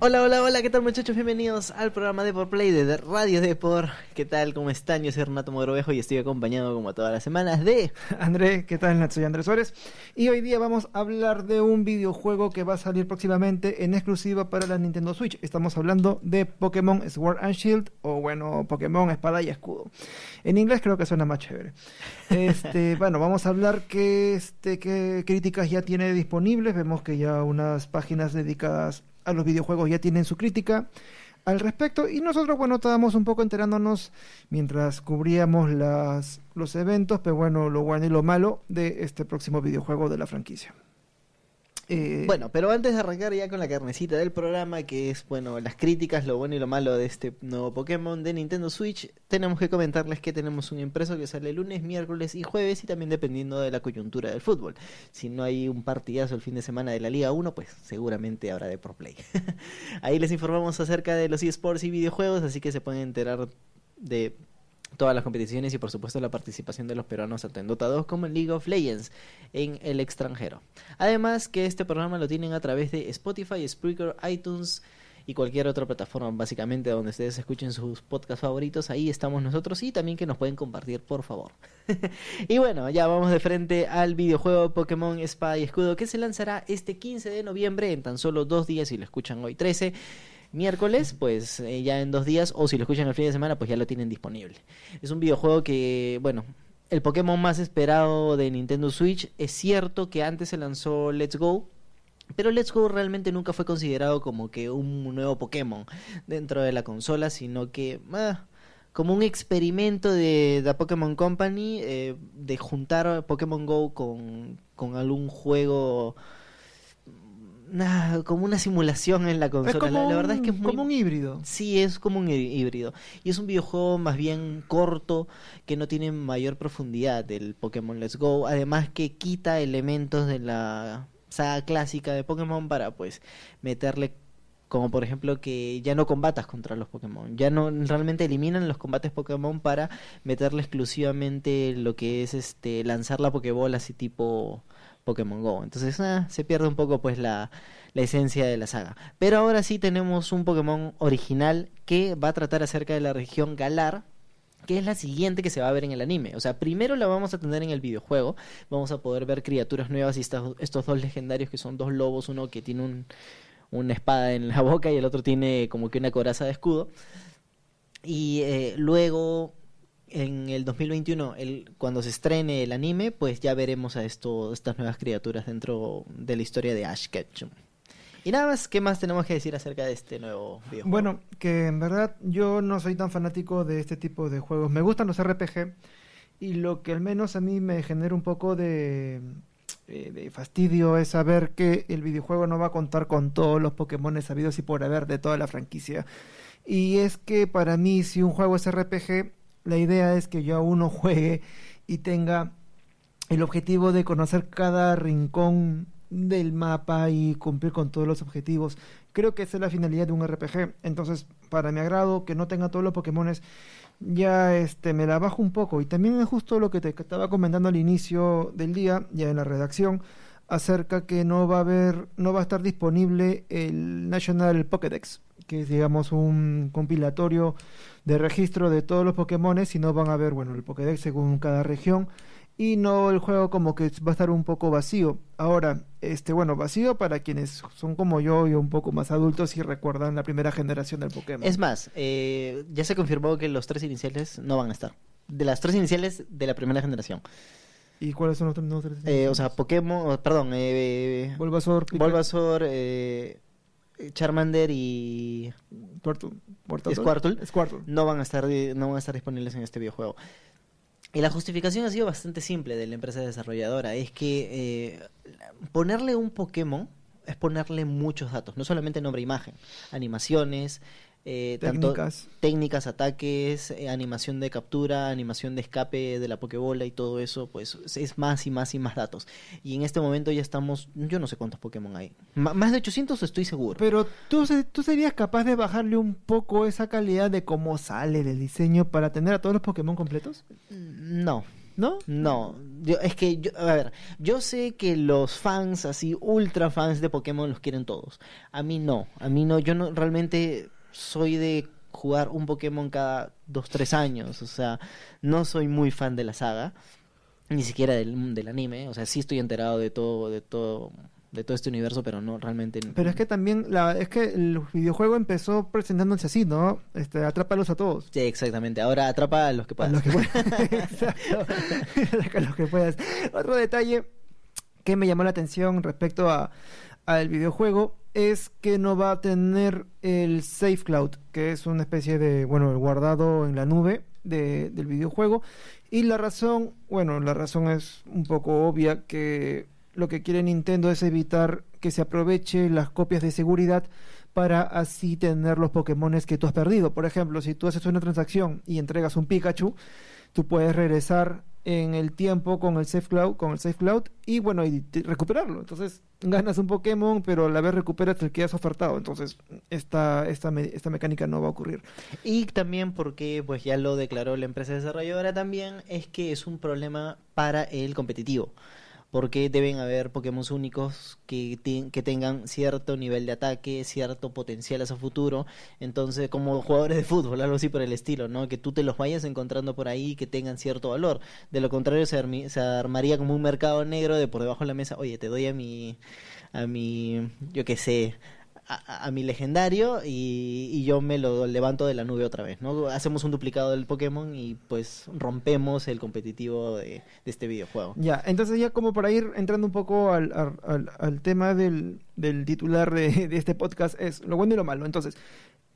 [0.00, 1.14] Hola, hola, hola, ¿qué tal muchachos?
[1.14, 3.90] Bienvenidos al programa de Por Play de Radio Depor.
[4.14, 4.52] ¿Qué tal?
[4.52, 5.04] ¿Cómo están?
[5.04, 7.92] Yo soy Renato Mogrovejo y estoy acompañado como todas las semanas de...
[8.18, 9.10] André, ¿qué tal?
[9.10, 9.72] Soy Andrés Suárez.
[10.16, 13.94] Y hoy día vamos a hablar de un videojuego que va a salir próximamente en
[13.94, 15.38] exclusiva para la Nintendo Switch.
[15.42, 19.90] Estamos hablando de Pokémon Sword and Shield o bueno, Pokémon Espada y Escudo.
[20.42, 21.72] En inglés creo que suena más chévere.
[22.30, 26.74] Este, bueno, vamos a hablar que este qué críticas ya tiene disponibles.
[26.74, 30.88] Vemos que ya unas páginas dedicadas a los videojuegos ya tienen su crítica
[31.44, 32.08] al respecto.
[32.08, 34.12] Y nosotros bueno estábamos un poco enterándonos
[34.50, 39.60] mientras cubríamos las, los eventos pero bueno lo bueno y lo malo de este próximo
[39.60, 40.74] videojuego de la franquicia
[41.88, 45.60] eh, bueno, pero antes de arrancar ya con la carnecita del programa, que es, bueno,
[45.60, 49.58] las críticas, lo bueno y lo malo de este nuevo Pokémon de Nintendo Switch, tenemos
[49.58, 53.60] que comentarles que tenemos un impreso que sale lunes, miércoles y jueves y también dependiendo
[53.60, 54.74] de la coyuntura del fútbol.
[55.10, 58.50] Si no hay un partidazo el fin de semana de la Liga 1, pues seguramente
[58.50, 59.16] habrá de Pro Play.
[60.02, 63.48] Ahí les informamos acerca de los eSports y videojuegos, así que se pueden enterar
[63.96, 64.36] de
[64.96, 68.06] todas las competiciones y por supuesto la participación de los peruanos tanto en Dota 2
[68.06, 69.12] como en League of Legends
[69.52, 70.60] en el extranjero.
[70.98, 74.82] Además que este programa lo tienen a través de Spotify, Spreaker, iTunes
[75.26, 79.90] y cualquier otra plataforma básicamente donde ustedes escuchen sus podcasts favoritos, ahí estamos nosotros y
[79.90, 81.52] también que nos pueden compartir por favor.
[82.48, 86.64] y bueno, ya vamos de frente al videojuego Pokémon Espada y Escudo que se lanzará
[86.68, 89.94] este 15 de noviembre en tan solo dos días y lo escuchan hoy 13
[90.54, 93.58] miércoles, pues eh, ya en dos días, o si lo escuchan el fin de semana,
[93.58, 94.56] pues ya lo tienen disponible.
[95.02, 96.44] Es un videojuego que, bueno,
[96.90, 99.30] el Pokémon más esperado de Nintendo Switch.
[99.38, 101.68] Es cierto que antes se lanzó Let's Go,
[102.36, 105.84] pero Let's Go realmente nunca fue considerado como que un nuevo Pokémon
[106.26, 108.00] dentro de la consola, sino que...
[108.12, 108.46] Ah,
[108.94, 115.26] como un experimento de la Pokémon Company eh, de juntar Pokémon Go con, con algún
[115.26, 116.14] juego
[118.24, 119.90] como una simulación en la consola.
[119.90, 121.40] la, verdad es que es como un híbrido.
[121.44, 122.92] Sí, es como un híbrido.
[123.22, 125.28] Y es un videojuego más bien corto
[125.66, 128.46] que no tiene mayor profundidad del Pokémon Let's Go.
[128.46, 133.20] Además que quita elementos de la saga clásica de Pokémon para pues
[133.60, 134.14] meterle
[134.68, 138.76] como por ejemplo que ya no combatas contra los Pokémon, ya no realmente eliminan los
[138.76, 139.88] combates Pokémon para
[140.24, 144.64] meterle exclusivamente lo que es este lanzar la Pokébola así tipo
[145.04, 145.62] Pokémon Go.
[145.62, 147.50] Entonces ah, se pierde un poco pues la,
[147.94, 148.96] esencia de la saga.
[149.18, 153.54] Pero ahora sí tenemos un Pokémon original que va a tratar acerca de la región
[153.56, 154.04] Galar,
[154.66, 156.34] que es la siguiente que se va a ver en el anime.
[156.34, 158.34] O sea, primero la vamos a tener en el videojuego,
[158.70, 162.28] vamos a poder ver criaturas nuevas y estos, estos dos legendarios que son dos lobos,
[162.28, 163.06] uno que tiene un,
[163.70, 166.90] una espada en la boca y el otro tiene como que una coraza de escudo.
[168.02, 169.54] Y eh, luego
[170.14, 174.78] en el 2021, el, cuando se estrene el anime, pues ya veremos a esto, estas
[174.78, 177.50] nuevas criaturas dentro de la historia de Ash Ketchum.
[178.22, 180.88] Y nada más, ¿qué más tenemos que decir acerca de este nuevo videojuego?
[180.88, 184.70] Bueno, que en verdad yo no soy tan fanático de este tipo de juegos.
[184.70, 185.74] Me gustan los RPG
[186.38, 189.20] y lo que al menos a mí me genera un poco de,
[189.88, 193.72] eh, de fastidio es saber que el videojuego no va a contar con todos los
[193.72, 196.06] Pokémon sabidos y por haber de toda la franquicia.
[196.64, 200.60] Y es que para mí si un juego es RPG la idea es que ya
[200.60, 201.42] uno juegue
[201.86, 202.52] y tenga
[203.28, 208.78] el objetivo de conocer cada rincón del mapa y cumplir con todos los objetivos.
[209.12, 210.74] Creo que esa es la finalidad de un RPG.
[210.82, 213.42] Entonces, para mi agrado, que no tenga todos los Pokémones,
[214.00, 215.80] ya este me la bajo un poco.
[215.80, 219.36] Y también es justo lo que te estaba comentando al inicio del día, ya en
[219.36, 220.02] la redacción,
[220.48, 225.60] acerca que no va a haber, no va a estar disponible el National Pokédex, que
[225.60, 227.54] es digamos un compilatorio
[228.04, 231.62] de registro de todos los Pokémon, sino van a ver, bueno, el Pokédex según cada
[231.62, 232.08] región
[232.56, 235.18] y no el juego como que va a estar un poco vacío.
[235.36, 239.62] Ahora, este bueno, vacío para quienes son como yo y un poco más adultos y
[239.62, 241.46] recuerdan la primera generación del Pokémon.
[241.46, 244.94] Es más, eh, ya se confirmó que los tres iniciales no van a estar.
[245.26, 247.22] De las tres iniciales de la primera generación.
[248.00, 248.64] ¿Y cuáles son los tres?
[248.64, 248.98] iniciales?
[249.06, 253.40] Eh, o sea, Pokémon, perdón, eh, Bulbasaur, Bulbasaur, eh,
[254.12, 255.52] Charmander y
[257.46, 260.16] Squirtle, no van a estar no van a estar disponibles en este videojuego.
[261.12, 265.08] Y la justificación ha sido bastante simple de la empresa desarrolladora, es que eh,
[265.70, 266.88] ponerle un Pokémon
[267.26, 269.54] es ponerle muchos datos, no solamente nombre e imagen,
[269.92, 270.82] animaciones,
[271.26, 272.28] eh, técnicas.
[272.40, 277.46] técnicas, ataques, eh, animación de captura, animación de escape de la Pokébola y todo eso,
[277.46, 279.26] pues es más y más y más datos.
[279.62, 283.22] Y en este momento ya estamos, yo no sé cuántos Pokémon hay, más de 800
[283.22, 283.78] estoy seguro.
[283.78, 288.38] Pero ¿tú, tú serías capaz de bajarle un poco esa calidad de cómo sale del
[288.38, 290.44] diseño para tener a todos los Pokémon completos?
[290.70, 291.44] No.
[291.76, 291.98] ¿No?
[292.06, 297.00] No, yo, es que, yo, a ver, yo sé que los fans, así, ultra fans
[297.00, 298.20] de Pokémon los quieren todos.
[298.52, 303.32] A mí no, a mí no, yo no realmente soy de jugar un Pokémon cada
[303.46, 304.80] dos, tres años, o sea,
[305.22, 306.74] no soy muy fan de la saga,
[307.48, 310.92] ni siquiera del, del anime, o sea, sí estoy enterado de todo, de todo
[311.34, 312.80] de todo este universo, pero no realmente.
[312.94, 316.80] Pero es que también, la, es que el videojuego empezó presentándose así, ¿no?
[316.94, 318.06] Este, atrápalos a todos.
[318.12, 318.80] Sí, exactamente.
[318.80, 319.92] Ahora atrapa a los que puedas.
[319.92, 320.28] A los que puedas.
[322.34, 322.96] A los que puedas.
[323.32, 324.04] Otro detalle
[324.84, 326.50] que me llamó la atención respecto a
[327.06, 332.18] al videojuego es que no va a tener el Safe Cloud, que es una especie
[332.18, 335.42] de, bueno, el guardado en la nube de, del videojuego.
[335.90, 340.90] Y la razón, bueno, la razón es un poco obvia que lo que quiere Nintendo
[340.90, 343.84] es evitar que se aproveche las copias de seguridad
[344.32, 346.92] para así tener los Pokémon que tú has perdido.
[346.92, 349.74] Por ejemplo, si tú haces una transacción y entregas un Pikachu,
[350.32, 354.38] tú puedes regresar en el tiempo con el Safe Cloud, con el Safe Cloud y
[354.40, 355.60] bueno, y recuperarlo.
[355.60, 358.96] Entonces, ganas un Pokémon, pero a la vez recuperas el que has ofertado.
[358.98, 359.38] Entonces,
[359.70, 361.82] esta, esta, esta mecánica no va a ocurrir.
[362.22, 366.58] Y también porque, pues ya lo declaró la empresa desarrolladora también, es que es un
[366.58, 368.52] problema para el competitivo
[369.14, 371.56] porque deben haber Pokémon únicos que,
[371.92, 375.46] que tengan cierto nivel de ataque, cierto potencial hacia futuro.
[375.78, 378.48] Entonces, como jugadores de fútbol, algo así por el estilo, ¿no?
[378.48, 381.20] Que tú te los vayas encontrando por ahí que tengan cierto valor.
[381.52, 384.74] De lo contrario, se, se armaría como un mercado negro de por debajo de la
[384.74, 385.96] mesa, oye, te doy a mi,
[386.52, 388.16] a mi, yo qué sé,
[388.66, 392.88] a, mi legendario y, yo me lo levanto de la nube otra vez, ¿no?
[392.88, 397.94] Hacemos un duplicado del Pokémon y pues rompemos el competitivo de, este videojuego.
[397.96, 400.32] Ya, entonces ya como para ir entrando un poco al,
[400.98, 404.86] al, tema del, del titular de, de, este podcast es lo bueno y lo malo.
[404.86, 405.16] Entonces,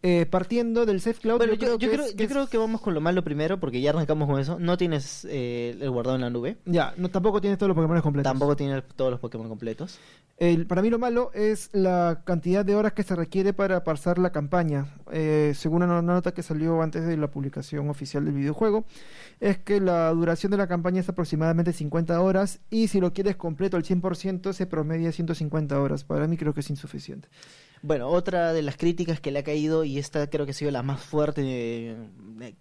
[0.02, 1.42] eh, partiendo del Safe Cloud.
[1.42, 4.58] yo, creo, yo, creo, que vamos con lo malo primero, porque ya arrancamos con eso.
[4.60, 6.58] No tienes eh, el guardado en la nube.
[6.66, 8.30] Ya, no, tampoco tienes todos los Pokémon completos.
[8.30, 9.98] Tampoco tienes todos los Pokémon completos.
[10.36, 14.18] El, para mí lo malo es la cantidad de horas que se requiere para pasar
[14.18, 14.94] la campaña.
[15.10, 18.84] Eh, según una nota que salió antes de la publicación oficial del videojuego,
[19.40, 23.34] es que la duración de la campaña es aproximadamente 50 horas y si lo quieres
[23.34, 26.04] completo al 100% se promedia 150 horas.
[26.04, 27.28] Para mí creo que es insuficiente.
[27.82, 30.70] Bueno, otra de las críticas que le ha caído, y esta creo que ha sido
[30.70, 32.54] la más fuerte eh,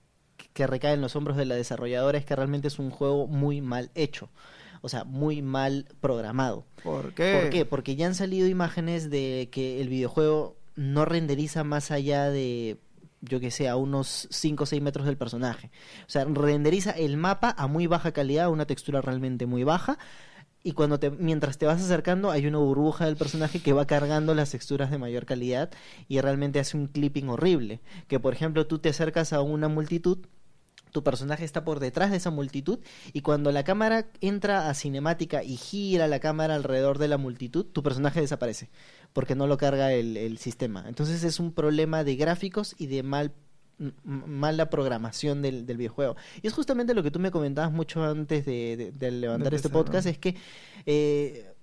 [0.53, 3.61] que recae en los hombros de la desarrolladora, es que realmente es un juego muy
[3.61, 4.29] mal hecho.
[4.81, 6.65] O sea, muy mal programado.
[6.83, 7.39] ¿Por qué?
[7.41, 7.65] ¿Por qué?
[7.65, 12.77] Porque ya han salido imágenes de que el videojuego no renderiza más allá de
[13.21, 15.71] yo que sé, a unos 5 o 6 metros del personaje.
[16.05, 19.97] O sea, renderiza el mapa a muy baja calidad, una textura realmente muy baja,
[20.67, 24.35] y cuando te, mientras te vas acercando hay una burbuja del personaje que va cargando
[24.35, 25.71] las texturas de mayor calidad
[26.09, 27.79] y realmente hace un clipping horrible.
[28.09, 30.17] Que por ejemplo tú te acercas a una multitud,
[30.91, 32.79] tu personaje está por detrás de esa multitud
[33.13, 37.65] y cuando la cámara entra a cinemática y gira la cámara alrededor de la multitud,
[37.65, 38.69] tu personaje desaparece
[39.13, 40.83] porque no lo carga el, el sistema.
[40.89, 43.31] Entonces es un problema de gráficos y de mal
[44.03, 46.15] mala programación del, del, videojuego.
[46.41, 50.17] Y es justamente lo que tú me comentabas mucho antes de, levantar este podcast, es
[50.17, 50.35] que
[50.85, 51.53] eh,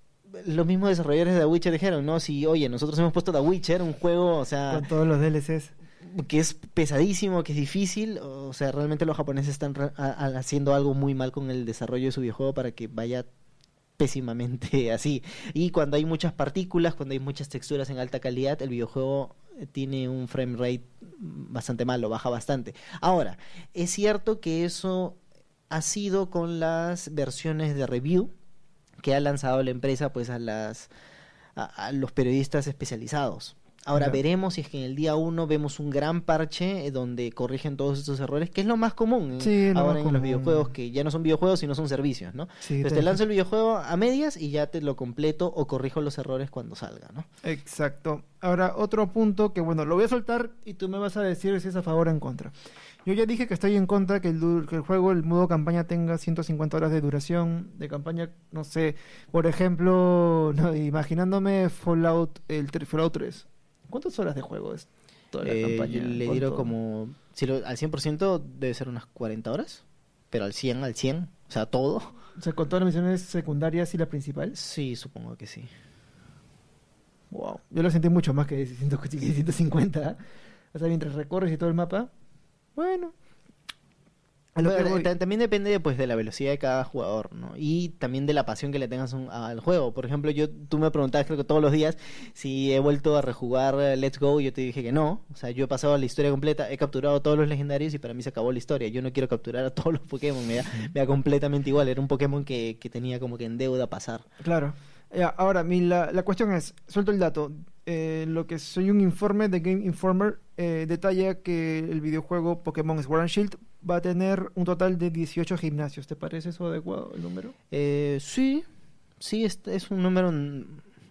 [0.46, 2.20] los mismos desarrolladores de The Witcher dijeron, ¿no?
[2.20, 4.74] Si, oye, nosotros hemos puesto The Witcher, un juego, o sea...
[4.74, 5.72] Con todos los DLCs.
[6.28, 11.14] Que es pesadísimo, que es difícil, o sea, realmente los japoneses están haciendo algo muy
[11.14, 13.26] mal con el desarrollo de su videojuego para que vaya
[13.96, 15.22] pésimamente así.
[15.52, 19.34] Y cuando hay muchas partículas, cuando hay muchas texturas en alta calidad, el videojuego
[19.72, 20.84] tiene un frame rate
[21.18, 22.74] bastante malo, baja bastante.
[23.00, 23.38] Ahora,
[23.72, 25.16] es cierto que eso
[25.68, 28.30] ha sido con las versiones de review
[29.02, 30.88] que ha lanzado la empresa pues a las
[31.56, 33.56] a los periodistas especializados.
[33.86, 37.30] Ahora veremos si es que en el día 1 vemos un gran parche eh, donde
[37.32, 39.38] corrigen todos estos errores, que es lo más común
[39.76, 42.48] ahora en los videojuegos, que ya no son videojuegos, sino son servicios, ¿no?
[42.70, 46.16] Entonces te lanzo el videojuego a medias y ya te lo completo o corrijo los
[46.16, 47.26] errores cuando salga, ¿no?
[47.42, 48.22] Exacto.
[48.40, 51.60] Ahora, otro punto que, bueno, lo voy a soltar y tú me vas a decir
[51.60, 52.52] si es a favor o en contra.
[53.04, 55.84] Yo ya dije que estoy en contra que el, que el juego, el modo campaña
[55.84, 58.96] tenga 150 horas de duración de campaña, no sé,
[59.30, 63.46] por ejemplo, imaginándome Fallout, el Fallout 3
[63.94, 64.88] ¿Cuántas horas de juego es
[65.30, 66.02] toda la eh, campaña?
[66.02, 67.14] Le dieron como.
[67.32, 69.84] Si lo, al 100% debe ser unas 40 horas.
[70.30, 71.28] Pero al 100, al 100.
[71.48, 72.02] O sea, todo.
[72.36, 74.56] O sea, con todas las misiones secundarias y la principal.
[74.56, 75.68] Sí, supongo que sí.
[77.30, 77.60] Wow.
[77.70, 80.18] Yo lo sentí mucho más que 150.
[80.74, 82.10] O sea, mientras recorres y todo el mapa.
[82.74, 83.14] Bueno.
[84.54, 87.54] También depende pues de la velocidad de cada jugador, ¿no?
[87.56, 89.92] Y también de la pasión que le tengas al juego.
[89.92, 91.98] Por ejemplo, yo tú me preguntabas creo que todos los días
[92.34, 95.24] si he vuelto a rejugar eh, Let's Go, yo te dije que no.
[95.32, 98.14] O sea, yo he pasado la historia completa, he capturado todos los legendarios y para
[98.14, 98.88] mí se acabó la historia.
[98.88, 101.88] Yo no quiero capturar a todos los Pokémon, me da, completamente igual.
[101.88, 104.20] Era un Pokémon que, que tenía como que en deuda pasar.
[104.42, 104.72] Claro.
[105.36, 107.50] ahora, mi, la, la cuestión es, suelto el dato.
[107.86, 113.02] Eh, lo que soy un informe de Game Informer eh, detalla que el videojuego Pokémon
[113.02, 116.06] Sword and Shield va a tener un total de 18 gimnasios.
[116.06, 117.54] ¿Te parece eso adecuado el número?
[117.70, 118.64] Eh, sí,
[119.18, 120.32] sí, es, es un número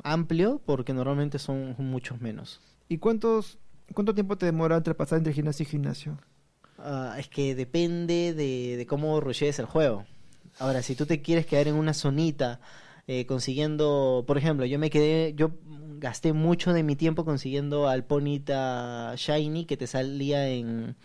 [0.03, 2.61] amplio porque normalmente son muchos menos.
[2.89, 3.59] ¿Y cuántos,
[3.93, 6.17] cuánto tiempo te demora entre pasar entre gimnasio y gimnasio?
[6.77, 10.05] Ah, es que depende de, de cómo rushes el juego.
[10.59, 12.59] Ahora, si tú te quieres quedar en una zonita
[13.07, 15.51] eh, consiguiendo, por ejemplo, yo me quedé, yo
[15.97, 20.95] gasté mucho de mi tiempo consiguiendo al Ponita Shiny que te salía en,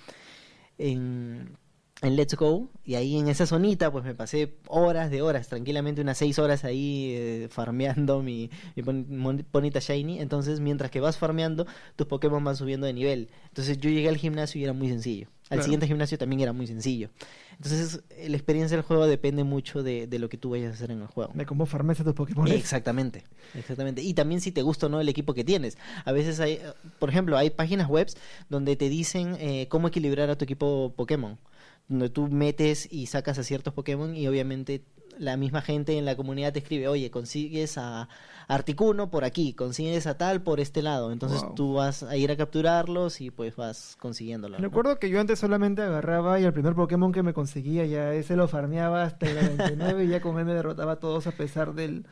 [0.78, 1.56] en,
[2.00, 2.70] Let's Go.
[2.84, 6.64] Y ahí en esa zonita, pues me pasé horas de horas, tranquilamente unas seis horas
[6.64, 10.20] ahí eh, farmeando mi, mi Ponita Shiny.
[10.20, 11.66] Entonces, mientras que vas farmeando,
[11.96, 13.30] tus Pokémon van subiendo de nivel.
[13.48, 15.28] Entonces, yo llegué al gimnasio y era muy sencillo.
[15.50, 17.10] Al siguiente gimnasio también era muy sencillo.
[17.52, 20.90] Entonces, la experiencia del juego depende mucho de, de, lo que tú vayas a hacer
[20.90, 21.32] en el juego.
[21.34, 22.46] De cómo farmes a tus Pokémon.
[22.48, 23.24] Exactamente,
[23.54, 24.02] exactamente.
[24.02, 25.78] Y también si te gusta o no el equipo que tienes.
[26.04, 26.60] A veces hay,
[26.98, 28.08] por ejemplo, hay páginas web
[28.48, 31.38] donde te dicen eh, cómo equilibrar a tu equipo Pokémon.
[31.88, 34.82] Donde tú metes y sacas a ciertos Pokémon y obviamente
[35.18, 38.08] la misma gente en la comunidad te escribe, oye, consigues a
[38.48, 41.12] Articuno por aquí, consigues a tal por este lado.
[41.12, 44.56] Entonces tú vas a ir a capturarlos y pues vas consiguiéndolo.
[44.56, 48.36] Recuerdo que yo antes solamente agarraba y el primer Pokémon que me conseguía ya ese
[48.36, 51.74] lo farmeaba hasta el 99 y ya con él me derrotaba a todos a pesar
[51.74, 52.06] del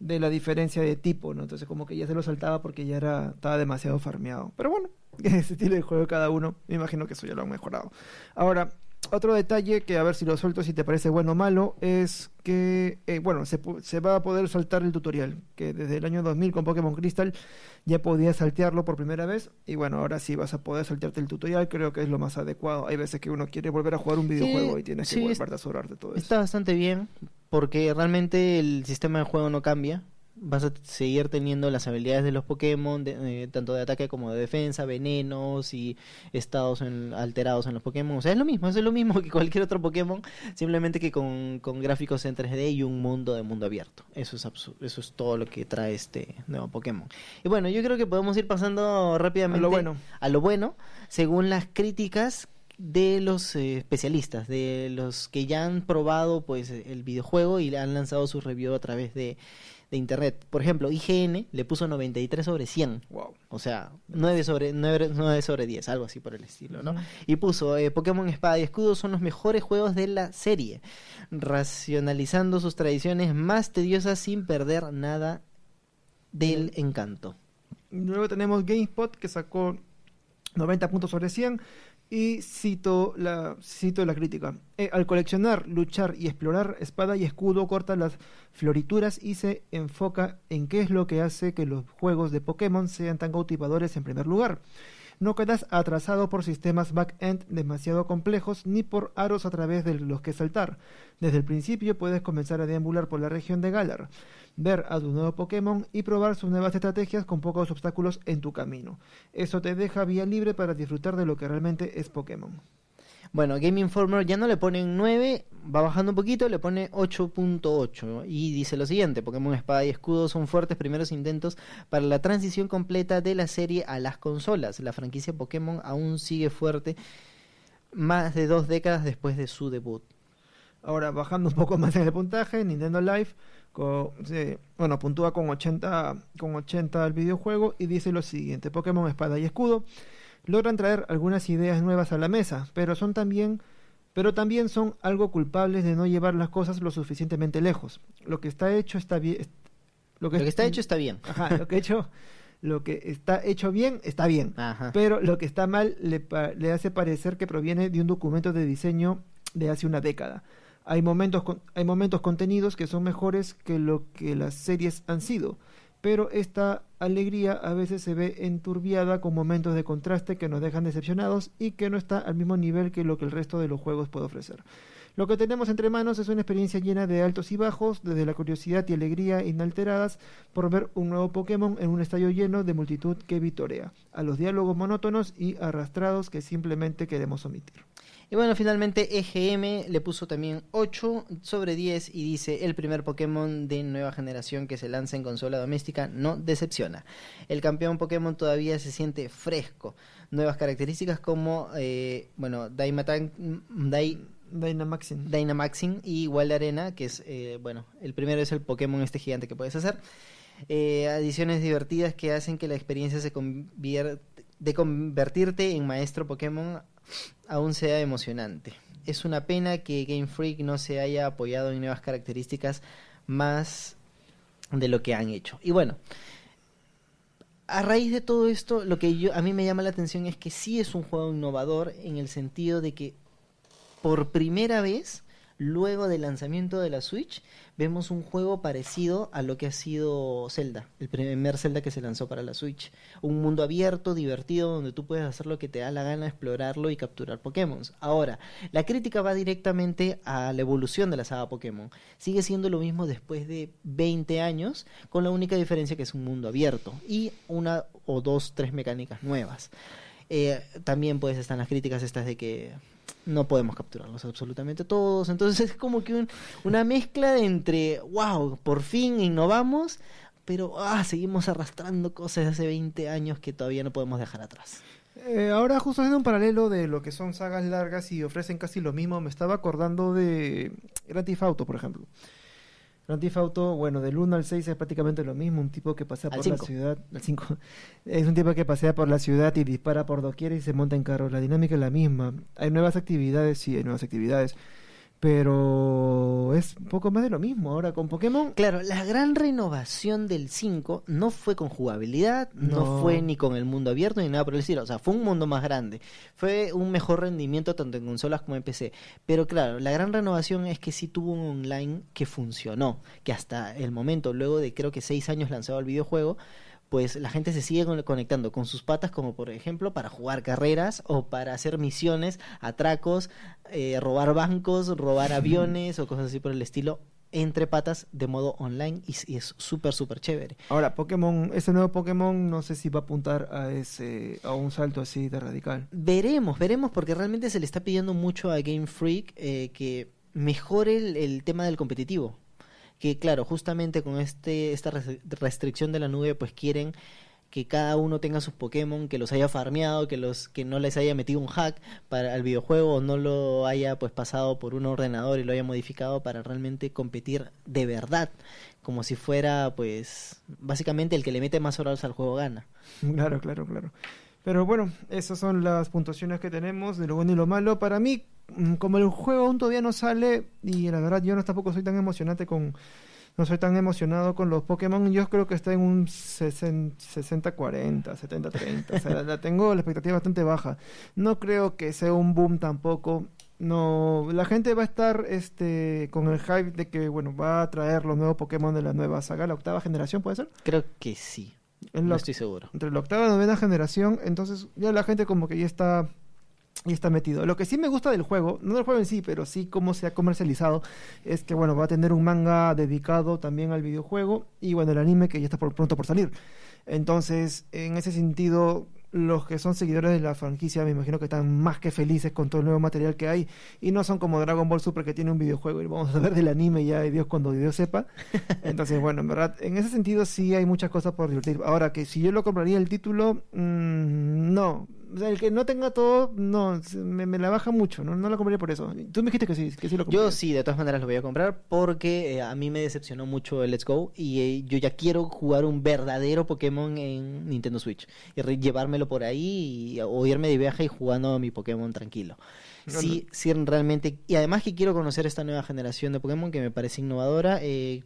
[0.00, 1.42] de la diferencia de tipo, ¿no?
[1.42, 4.52] Entonces como que ya se lo saltaba porque ya era estaba demasiado farmeado.
[4.56, 4.88] Pero bueno,
[5.22, 7.92] ese estilo de juego de cada uno, me imagino que eso ya lo han mejorado.
[8.34, 8.70] Ahora,
[9.10, 12.30] otro detalle que a ver si lo suelto, si te parece bueno o malo, es
[12.42, 16.22] que, eh, bueno, se, se, va a poder saltar el tutorial, que desde el año
[16.22, 17.32] 2000 con Pokémon Crystal
[17.84, 21.28] ya podías saltearlo por primera vez, y bueno, ahora sí vas a poder saltearte el
[21.28, 22.86] tutorial, creo que es lo más adecuado.
[22.86, 25.82] Hay veces que uno quiere volver a jugar un videojuego y tienes que volver a
[25.88, 26.22] de todo eso.
[26.22, 27.08] Está bastante bien,
[27.50, 30.02] porque realmente el sistema de juego no cambia,
[30.40, 34.40] vas a seguir teniendo las habilidades de los Pokémon, eh, tanto de ataque como de
[34.40, 35.96] defensa, venenos y
[36.32, 38.18] estados alterados en los Pokémon.
[38.18, 40.22] O sea, es lo mismo, es lo mismo que cualquier otro Pokémon,
[40.54, 44.04] simplemente que con, gráficos en 3D y un mundo de mundo abierto.
[44.14, 44.46] Eso es,
[44.80, 47.08] eso es todo lo que trae este nuevo Pokémon.
[47.44, 50.76] Y bueno, yo creo que podemos ir pasando rápidamente a lo bueno, a lo bueno
[51.08, 57.02] según las críticas de los eh, especialistas, de los que ya han probado pues el
[57.02, 59.36] videojuego y han lanzado su review a través de
[59.90, 60.44] de internet.
[60.50, 63.06] Por ejemplo, IGN le puso 93 sobre 100.
[63.08, 63.34] Wow.
[63.48, 66.94] O sea, 9 sobre, 9, sobre 10, algo así por el estilo, ¿no?
[67.26, 70.82] Y puso, eh, Pokémon Espada y Escudo son los mejores juegos de la serie,
[71.30, 75.42] racionalizando sus tradiciones más tediosas sin perder nada
[76.32, 77.34] del encanto.
[77.90, 79.78] Luego tenemos GameSpot que sacó
[80.54, 81.60] 90 puntos sobre 100
[82.10, 84.56] y cito la, cito la crítica.
[84.76, 88.18] Eh, al coleccionar, luchar y explorar, espada y escudo corta las
[88.52, 92.88] florituras y se enfoca en qué es lo que hace que los juegos de Pokémon
[92.88, 94.60] sean tan cautivadores en primer lugar.
[95.20, 100.20] No quedas atrasado por sistemas back-end demasiado complejos ni por aros a través de los
[100.20, 100.78] que saltar.
[101.20, 104.08] Desde el principio puedes comenzar a deambular por la región de Galar
[104.58, 108.52] ver a tu nuevo Pokémon y probar sus nuevas estrategias con pocos obstáculos en tu
[108.52, 108.98] camino.
[109.32, 112.60] Eso te deja vía libre para disfrutar de lo que realmente es Pokémon.
[113.32, 115.44] Bueno, Game Informer ya no le ponen 9,
[115.74, 120.28] va bajando un poquito, le pone 8.8 y dice lo siguiente, Pokémon Espada y Escudo
[120.28, 121.58] son fuertes primeros intentos
[121.90, 124.80] para la transición completa de la serie a las consolas.
[124.80, 126.96] La franquicia Pokémon aún sigue fuerte
[127.92, 130.02] más de dos décadas después de su debut.
[130.82, 133.34] Ahora, bajando un poco más en el puntaje, Nintendo Live
[134.76, 139.44] bueno, puntúa con 80, con 80 al videojuego y dice lo siguiente, Pokémon Espada y
[139.44, 139.84] Escudo
[140.48, 143.62] logran traer algunas ideas nuevas a la mesa, pero son también
[144.14, 148.00] pero también son algo culpables de no llevar las cosas lo suficientemente lejos.
[148.26, 149.46] Lo que está hecho está bien.
[150.18, 151.20] Lo que, está hecho está bien.
[151.22, 152.08] Ajá, lo que hecho
[152.60, 154.54] lo que está hecho bien está bien,
[154.92, 156.26] pero lo que está mal le,
[156.56, 159.22] le hace parecer que proviene de un documento de diseño
[159.54, 160.42] de hace una década.
[160.84, 165.58] Hay momentos, hay momentos contenidos que son mejores que lo que las series han sido,
[166.00, 170.84] pero esta alegría a veces se ve enturbiada con momentos de contraste que nos dejan
[170.84, 173.80] decepcionados y que no está al mismo nivel que lo que el resto de los
[173.80, 174.62] juegos puede ofrecer.
[175.18, 178.34] Lo que tenemos entre manos es una experiencia llena de altos y bajos, desde la
[178.34, 180.20] curiosidad y alegría inalteradas
[180.52, 184.38] por ver un nuevo Pokémon en un estadio lleno de multitud que vitorea, a los
[184.38, 187.82] diálogos monótonos y arrastrados que simplemente queremos omitir.
[188.30, 193.68] Y bueno, finalmente EGM le puso también 8 sobre 10 y dice, el primer Pokémon
[193.68, 197.06] de nueva generación que se lanza en consola doméstica no decepciona.
[197.48, 199.96] El campeón Pokémon todavía se siente fresco.
[200.30, 203.62] Nuevas características como, eh, bueno, Dynamaxing.
[205.30, 209.18] Dynamaxing y igual de Arena, que es, eh, bueno, el primero es el Pokémon este
[209.18, 209.96] gigante que puedes hacer.
[210.68, 214.20] Eh, adiciones divertidas que hacen que la experiencia se convierta
[214.58, 216.82] de convertirte en maestro Pokémon
[217.48, 218.72] aún sea emocionante.
[219.06, 222.82] Es una pena que Game Freak no se haya apoyado en nuevas características
[223.26, 223.96] más
[224.70, 225.58] de lo que han hecho.
[225.62, 225.96] Y bueno,
[227.66, 230.36] a raíz de todo esto, lo que yo, a mí me llama la atención es
[230.36, 233.14] que sí es un juego innovador en el sentido de que
[234.02, 235.22] por primera vez
[235.58, 237.42] luego del lanzamiento de la Switch,
[237.76, 242.00] vemos un juego parecido a lo que ha sido Zelda, el primer Zelda que se
[242.00, 242.92] lanzó para la Switch.
[243.20, 246.90] Un mundo abierto, divertido, donde tú puedes hacer lo que te da la gana, explorarlo
[246.90, 247.82] y capturar Pokémon.
[248.00, 248.38] Ahora,
[248.72, 251.90] la crítica va directamente a la evolución de la saga Pokémon.
[252.18, 256.24] Sigue siendo lo mismo después de 20 años, con la única diferencia que es un
[256.24, 259.70] mundo abierto y una o dos, tres mecánicas nuevas.
[260.30, 262.72] Eh, también pues están las críticas estas de que
[263.26, 265.28] no podemos capturarlos absolutamente todos.
[265.28, 266.26] Entonces es como que
[266.64, 269.98] una mezcla entre, wow, por fin innovamos,
[270.44, 274.82] pero ah, seguimos arrastrando cosas de hace 20 años que todavía no podemos dejar atrás.
[275.26, 278.80] Eh, ahora justo haciendo un paralelo de lo que son sagas largas y ofrecen casi
[278.80, 280.72] lo mismo, me estaba acordando de
[281.08, 282.06] Grand Theft por ejemplo.
[283.08, 286.04] Grand Theft Auto, bueno, del 1 al 6 es prácticamente lo mismo, un tipo que
[286.04, 287.56] pasea por la ciudad, al 5,
[288.04, 290.94] es un tipo que pasea por la ciudad y dispara por doquier y se monta
[290.94, 294.56] en carro, la dinámica es la misma, hay nuevas actividades, sí, hay nuevas actividades,
[295.20, 298.52] pero es un poco más de lo mismo ahora con Pokémon.
[298.52, 303.00] Claro, la gran renovación del 5 no fue con jugabilidad, no.
[303.00, 304.82] fue ni con el mundo abierto ni nada por el estilo.
[304.82, 306.00] O sea, fue un mundo más grande.
[306.36, 308.92] Fue un mejor rendimiento tanto en consolas como en PC.
[309.26, 313.00] Pero claro, la gran renovación es que sí tuvo un online que funcionó.
[313.24, 316.38] Que hasta el momento, luego de creo que 6 años lanzado el videojuego,
[316.88, 321.02] pues la gente se sigue conectando con sus patas, como por ejemplo para jugar carreras
[321.06, 323.30] o para hacer misiones, atracos,
[323.70, 328.54] eh, robar bancos, robar aviones o cosas así por el estilo entre patas de modo
[328.58, 330.56] online y, es súper súper chévere.
[330.70, 334.70] Ahora, Pokémon, ese nuevo Pokémon no sé si va a apuntar a ese a un
[334.70, 335.88] salto así de radical.
[335.92, 340.96] Veremos, veremos porque realmente se le está pidiendo mucho a Game Freak eh, que mejore
[341.24, 342.38] el tema del competitivo
[342.98, 344.90] que claro, justamente con este esta
[345.40, 346.94] restricción de la nube pues quieren
[347.50, 350.96] que cada uno tenga sus Pokémon, que los haya farmeado, que los que no les
[350.96, 354.84] haya metido un hack para el videojuego o no lo haya pues pasado por un
[354.84, 358.30] ordenador y lo haya modificado para realmente competir de verdad,
[358.82, 362.66] como si fuera pues básicamente el que le mete más horas al juego gana.
[363.14, 363.92] Claro, claro, claro.
[364.44, 367.78] Pero bueno, esas son las puntuaciones que tenemos de lo bueno y lo malo.
[367.78, 368.24] Para mí,
[368.78, 371.96] como el juego aún todavía no sale, y la verdad yo no tampoco soy tan
[371.96, 372.74] emocionante con...
[373.36, 375.12] No soy tan emocionado con los Pokémon.
[375.12, 376.96] Yo creo que está en un 60-40,
[378.02, 378.96] 70-30.
[378.96, 380.76] O sea, la tengo la expectativa bastante baja.
[381.14, 383.28] No creo que sea un boom tampoco
[383.60, 387.70] no la gente va a estar este con el hype de que bueno va a
[387.70, 391.16] traer los nuevos Pokémon de la nueva saga la octava generación puede ser creo que
[391.16, 391.58] sí
[391.92, 392.70] no estoy seguro.
[392.72, 396.08] Entre la octava y novena generación, entonces ya la gente como que ya está
[396.84, 397.46] y está metido.
[397.46, 399.94] Lo que sí me gusta del juego, no del juego en sí, pero sí cómo
[399.94, 400.82] se ha comercializado,
[401.24, 404.98] es que bueno, va a tener un manga dedicado también al videojuego y bueno, el
[404.98, 406.30] anime que ya está por, pronto por salir.
[406.86, 411.60] Entonces, en ese sentido, los que son seguidores de la franquicia me imagino que están
[411.60, 413.48] más que felices con todo el nuevo material que hay
[413.80, 416.34] y no son como Dragon Ball Super que tiene un videojuego y vamos a ver
[416.34, 418.06] del anime ya de Dios cuando Dios sepa
[418.62, 422.04] entonces bueno en verdad en ese sentido sí hay muchas cosas por divertir ahora que
[422.04, 426.32] si yo lo compraría el título mmm, no o sea, el que no tenga todo,
[426.34, 428.16] no, me, la baja mucho, ¿no?
[428.16, 428.92] No la compraría por eso.
[429.12, 430.28] Tú me dijiste que sí, que sí lo compraría.
[430.28, 433.26] Yo sí, de todas maneras lo voy a comprar porque eh, a mí me decepcionó
[433.26, 437.78] mucho el Let's Go y eh, yo ya quiero jugar un verdadero Pokémon en Nintendo
[437.78, 441.92] Switch y llevármelo por ahí y, o irme de viaje y jugando a mi Pokémon
[441.92, 442.36] tranquilo.
[442.86, 444.18] sí, sí, realmente.
[444.26, 447.58] Y además que quiero conocer esta nueva generación de Pokémon que me parece innovadora.
[447.62, 448.02] Eh,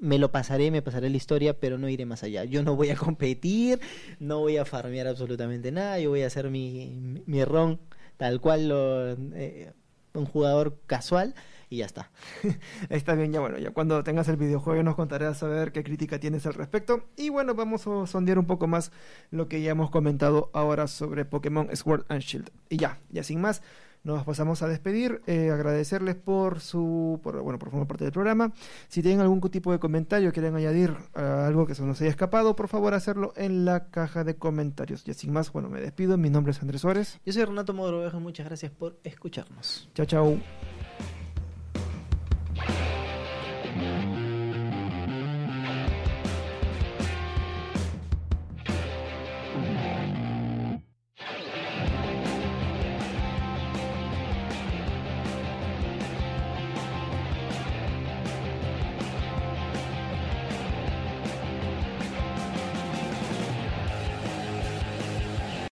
[0.00, 2.44] me lo pasaré, me pasaré la historia, pero no iré más allá.
[2.44, 3.80] Yo no voy a competir,
[4.18, 7.80] no voy a farmear absolutamente nada, yo voy a hacer mi, mi ron
[8.16, 9.72] tal cual lo, eh,
[10.14, 11.34] un jugador casual
[11.68, 12.10] y ya está.
[12.88, 16.18] está bien, ya bueno, ya cuando tengas el videojuego nos contaré a saber qué crítica
[16.20, 17.04] tienes al respecto.
[17.16, 18.92] Y bueno, vamos a sondear un poco más
[19.30, 22.50] lo que ya hemos comentado ahora sobre Pokémon Sword and Shield.
[22.68, 23.62] Y ya, ya sin más,
[24.04, 28.52] nos pasamos a despedir, eh, agradecerles por su, por, bueno, por formar parte del programa.
[28.88, 32.68] Si tienen algún tipo de comentario, quieren añadir algo que se nos haya escapado, por
[32.68, 35.06] favor hacerlo en la caja de comentarios.
[35.06, 36.16] Y sin más, bueno, me despido.
[36.16, 37.20] Mi nombre es Andrés Suárez.
[37.24, 38.20] Yo soy Renato Modrovejo.
[38.20, 39.88] Muchas gracias por escucharnos.
[39.94, 40.73] Chao, chao.